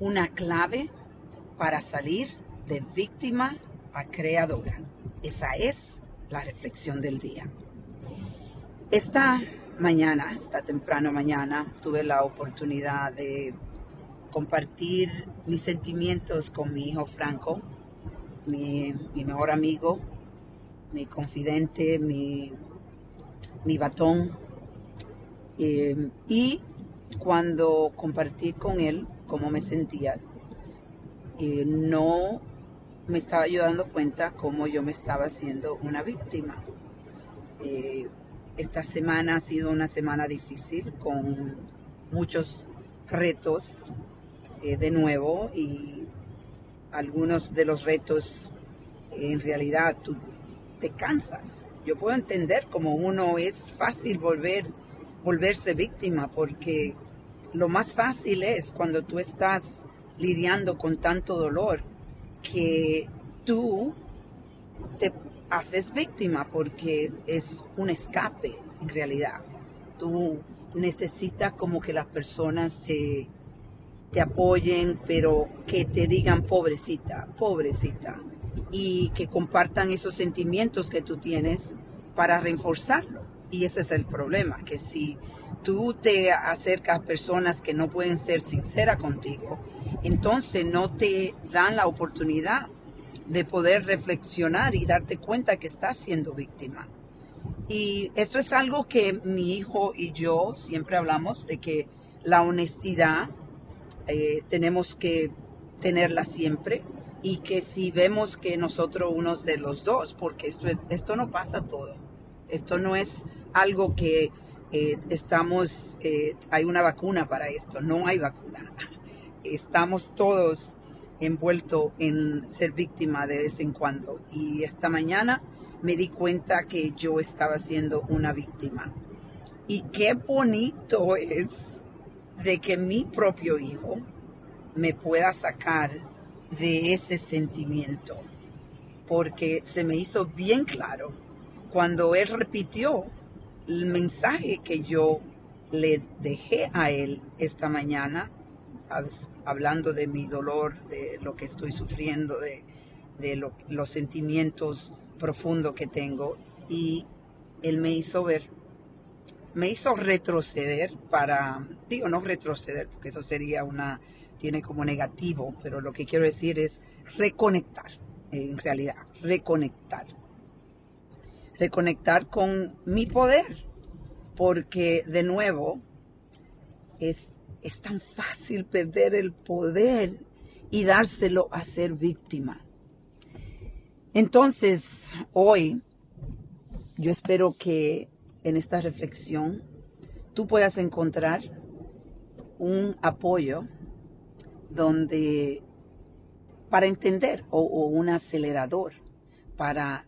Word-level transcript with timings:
una 0.00 0.28
clave 0.28 0.90
para 1.58 1.80
salir 1.80 2.28
de 2.66 2.82
víctima 2.94 3.54
a 3.92 4.04
creadora. 4.04 4.80
Esa 5.22 5.52
es 5.52 6.02
la 6.30 6.40
reflexión 6.40 7.00
del 7.00 7.18
día. 7.18 7.48
Esta 8.90 9.40
mañana, 9.78 10.30
esta 10.32 10.62
temprano 10.62 11.12
mañana, 11.12 11.72
tuve 11.82 12.04
la 12.04 12.24
oportunidad 12.24 13.12
de 13.12 13.54
compartir 14.30 15.26
mis 15.46 15.62
sentimientos 15.62 16.50
con 16.50 16.72
mi 16.72 16.88
hijo 16.88 17.06
Franco, 17.06 17.60
mi, 18.46 18.94
mejor 19.14 19.50
amigo, 19.50 20.00
mi 20.92 21.06
confidente, 21.06 21.98
mi, 21.98 22.52
mi 23.64 23.78
batón. 23.78 24.36
Eh, 25.58 26.10
y 26.28 26.60
cuando 27.18 27.92
compartí 27.94 28.52
con 28.52 28.80
él 28.80 29.06
cómo 29.34 29.50
me 29.50 29.60
sentía, 29.60 30.16
eh, 31.40 31.64
no 31.66 32.40
me 33.08 33.18
estaba 33.18 33.48
yo 33.48 33.62
dando 33.62 33.86
cuenta 33.86 34.30
cómo 34.30 34.68
yo 34.68 34.80
me 34.80 34.92
estaba 34.92 35.24
haciendo 35.24 35.74
una 35.82 36.04
víctima. 36.04 36.62
Eh, 37.58 38.06
esta 38.56 38.84
semana 38.84 39.34
ha 39.34 39.40
sido 39.40 39.72
una 39.72 39.88
semana 39.88 40.28
difícil 40.28 40.92
con 41.00 41.56
muchos 42.12 42.68
retos 43.08 43.92
eh, 44.62 44.76
de 44.76 44.92
nuevo 44.92 45.50
y 45.52 46.04
algunos 46.92 47.54
de 47.54 47.64
los 47.64 47.82
retos 47.82 48.52
en 49.10 49.40
realidad 49.40 49.96
tú 50.00 50.14
te 50.78 50.90
cansas. 50.90 51.66
Yo 51.84 51.96
puedo 51.96 52.14
entender 52.14 52.68
cómo 52.70 52.94
uno 52.94 53.38
es 53.38 53.72
fácil 53.72 54.18
volver, 54.18 54.64
volverse 55.24 55.74
víctima 55.74 56.30
porque 56.30 56.94
lo 57.54 57.68
más 57.68 57.94
fácil 57.94 58.42
es 58.42 58.72
cuando 58.72 59.02
tú 59.02 59.18
estás 59.18 59.86
lidiando 60.18 60.76
con 60.76 60.96
tanto 60.96 61.36
dolor 61.36 61.82
que 62.42 63.08
tú 63.44 63.94
te 64.98 65.12
haces 65.50 65.94
víctima 65.94 66.48
porque 66.50 67.12
es 67.26 67.64
un 67.76 67.90
escape 67.90 68.54
en 68.82 68.88
realidad. 68.88 69.40
Tú 69.98 70.40
necesitas 70.74 71.52
como 71.52 71.80
que 71.80 71.92
las 71.92 72.06
personas 72.06 72.78
te, 72.82 73.28
te 74.10 74.20
apoyen, 74.20 74.98
pero 75.06 75.48
que 75.66 75.84
te 75.84 76.08
digan 76.08 76.42
pobrecita, 76.42 77.28
pobrecita, 77.38 78.20
y 78.72 79.10
que 79.10 79.28
compartan 79.28 79.90
esos 79.90 80.14
sentimientos 80.14 80.90
que 80.90 81.02
tú 81.02 81.18
tienes 81.18 81.76
para 82.16 82.40
reforzarlo. 82.40 83.33
Y 83.54 83.64
ese 83.64 83.82
es 83.82 83.92
el 83.92 84.04
problema, 84.04 84.58
que 84.64 84.80
si 84.80 85.16
tú 85.62 85.94
te 85.94 86.32
acercas 86.32 86.98
a 86.98 87.02
personas 87.02 87.60
que 87.60 87.72
no 87.72 87.88
pueden 87.88 88.18
ser 88.18 88.40
sinceras 88.40 88.96
contigo, 88.96 89.60
entonces 90.02 90.66
no 90.66 90.90
te 90.90 91.36
dan 91.52 91.76
la 91.76 91.86
oportunidad 91.86 92.66
de 93.26 93.44
poder 93.44 93.86
reflexionar 93.86 94.74
y 94.74 94.86
darte 94.86 95.18
cuenta 95.18 95.56
que 95.56 95.68
estás 95.68 95.96
siendo 95.96 96.32
víctima. 96.32 96.88
Y 97.68 98.10
esto 98.16 98.40
es 98.40 98.52
algo 98.52 98.88
que 98.88 99.20
mi 99.24 99.54
hijo 99.54 99.92
y 99.94 100.10
yo 100.10 100.54
siempre 100.56 100.96
hablamos 100.96 101.46
de 101.46 101.58
que 101.58 101.86
la 102.24 102.42
honestidad 102.42 103.28
eh, 104.08 104.42
tenemos 104.48 104.96
que 104.96 105.30
tenerla 105.80 106.24
siempre 106.24 106.82
y 107.22 107.36
que 107.36 107.60
si 107.60 107.92
vemos 107.92 108.36
que 108.36 108.56
nosotros 108.56 109.12
unos 109.14 109.44
de 109.44 109.58
los 109.58 109.84
dos, 109.84 110.12
porque 110.12 110.48
esto, 110.48 110.66
esto 110.90 111.14
no 111.14 111.30
pasa 111.30 111.62
todo, 111.62 111.94
esto 112.48 112.78
no 112.78 112.96
es 112.96 113.24
algo 113.54 113.96
que 113.96 114.30
eh, 114.72 114.98
estamos, 115.08 115.96
eh, 116.00 116.34
hay 116.50 116.64
una 116.64 116.82
vacuna 116.82 117.28
para 117.28 117.48
esto, 117.48 117.80
no 117.80 118.06
hay 118.06 118.18
vacuna. 118.18 118.72
Estamos 119.44 120.14
todos 120.14 120.76
envueltos 121.20 121.92
en 121.98 122.50
ser 122.50 122.72
víctima 122.72 123.26
de 123.26 123.38
vez 123.38 123.60
en 123.60 123.72
cuando. 123.72 124.20
Y 124.32 124.64
esta 124.64 124.88
mañana 124.88 125.42
me 125.80 125.96
di 125.96 126.08
cuenta 126.08 126.64
que 126.64 126.92
yo 126.96 127.20
estaba 127.20 127.58
siendo 127.58 128.02
una 128.08 128.32
víctima. 128.32 128.92
Y 129.68 129.82
qué 129.92 130.14
bonito 130.14 131.16
es 131.16 131.84
de 132.42 132.58
que 132.58 132.76
mi 132.76 133.04
propio 133.04 133.58
hijo 133.58 133.98
me 134.74 134.92
pueda 134.92 135.32
sacar 135.32 135.90
de 136.50 136.92
ese 136.92 137.16
sentimiento. 137.16 138.16
Porque 139.06 139.60
se 139.62 139.84
me 139.84 139.96
hizo 139.96 140.26
bien 140.26 140.64
claro 140.64 141.12
cuando 141.70 142.14
él 142.14 142.28
repitió 142.28 143.04
el 143.66 143.86
mensaje 143.86 144.60
que 144.62 144.80
yo 144.80 145.20
le 145.70 146.02
dejé 146.20 146.70
a 146.72 146.90
él 146.90 147.20
esta 147.38 147.68
mañana, 147.68 148.30
hablando 149.44 149.92
de 149.92 150.06
mi 150.06 150.26
dolor, 150.26 150.80
de 150.88 151.18
lo 151.22 151.34
que 151.36 151.46
estoy 151.46 151.72
sufriendo, 151.72 152.38
de, 152.38 152.62
los 153.68 153.90
sentimientos 153.90 154.94
profundos 155.18 155.74
que 155.74 155.86
tengo. 155.86 156.36
Y 156.68 157.06
él 157.62 157.78
me 157.78 157.90
hizo 157.90 158.24
ver, 158.24 158.42
me 159.54 159.68
hizo 159.68 159.94
retroceder 159.94 160.96
para, 161.10 161.66
digo, 161.88 162.08
no 162.08 162.20
retroceder, 162.20 162.88
porque 162.88 163.08
eso 163.08 163.22
sería 163.22 163.64
una, 163.64 164.00
tiene 164.38 164.62
como 164.62 164.84
negativo, 164.84 165.54
pero 165.62 165.80
lo 165.80 165.92
que 165.92 166.04
quiero 166.04 166.24
decir 166.24 166.58
es 166.58 166.82
reconectar, 167.16 167.90
en 168.30 168.58
realidad, 168.58 168.96
reconectar 169.22 170.06
reconectar 171.58 172.28
con 172.28 172.78
mi 172.84 173.06
poder, 173.06 173.66
porque 174.36 175.04
de 175.06 175.22
nuevo 175.22 175.80
es, 177.00 177.38
es 177.62 177.80
tan 177.80 178.00
fácil 178.00 178.64
perder 178.64 179.14
el 179.14 179.32
poder 179.32 180.18
y 180.70 180.84
dárselo 180.84 181.48
a 181.52 181.62
ser 181.64 181.94
víctima. 181.94 182.64
Entonces, 184.12 185.12
hoy 185.32 185.82
yo 186.96 187.10
espero 187.10 187.54
que 187.58 188.08
en 188.44 188.56
esta 188.56 188.80
reflexión 188.80 189.62
tú 190.34 190.46
puedas 190.46 190.78
encontrar 190.78 191.42
un 192.58 192.96
apoyo 193.02 193.66
donde 194.70 195.62
para 196.70 196.86
entender 196.86 197.44
o, 197.50 197.60
o 197.60 197.86
un 197.86 198.08
acelerador 198.08 198.92
para 199.56 200.06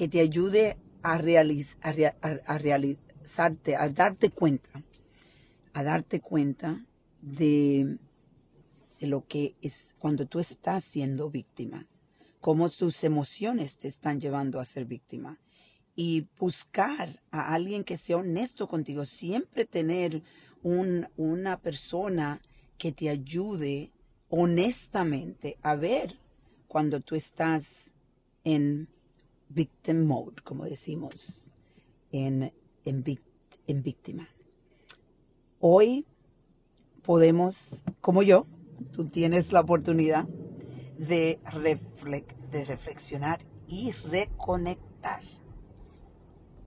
que 0.00 0.08
te 0.08 0.20
ayude 0.20 0.78
a, 1.02 1.12
a, 1.12 2.58
realizarte, 2.58 3.76
a 3.76 3.88
darte 3.90 4.30
cuenta, 4.30 4.82
a 5.74 5.82
darte 5.82 6.20
cuenta 6.20 6.86
de, 7.20 7.98
de 8.98 9.06
lo 9.06 9.26
que 9.26 9.56
es 9.60 9.94
cuando 9.98 10.24
tú 10.24 10.40
estás 10.40 10.84
siendo 10.84 11.28
víctima, 11.28 11.86
cómo 12.40 12.70
tus 12.70 13.04
emociones 13.04 13.76
te 13.76 13.88
están 13.88 14.20
llevando 14.20 14.58
a 14.58 14.64
ser 14.64 14.86
víctima. 14.86 15.38
Y 15.94 16.28
buscar 16.38 17.20
a 17.30 17.52
alguien 17.52 17.84
que 17.84 17.98
sea 17.98 18.16
honesto 18.16 18.68
contigo, 18.68 19.04
siempre 19.04 19.66
tener 19.66 20.22
un, 20.62 21.08
una 21.18 21.60
persona 21.60 22.40
que 22.78 22.90
te 22.90 23.10
ayude 23.10 23.92
honestamente 24.30 25.58
a 25.60 25.74
ver 25.74 26.18
cuando 26.68 27.00
tú 27.00 27.16
estás 27.16 27.96
en 28.44 28.88
victim 29.50 30.04
mode, 30.04 30.42
como 30.42 30.64
decimos 30.64 31.52
en, 32.12 32.52
en, 32.84 33.04
en 33.66 33.82
víctima. 33.82 34.28
Hoy 35.58 36.06
podemos, 37.02 37.82
como 38.00 38.22
yo, 38.22 38.46
tú 38.92 39.08
tienes 39.08 39.52
la 39.52 39.60
oportunidad 39.60 40.26
de, 40.98 41.38
de 42.50 42.64
reflexionar 42.64 43.40
y 43.66 43.92
reconectar 43.92 45.22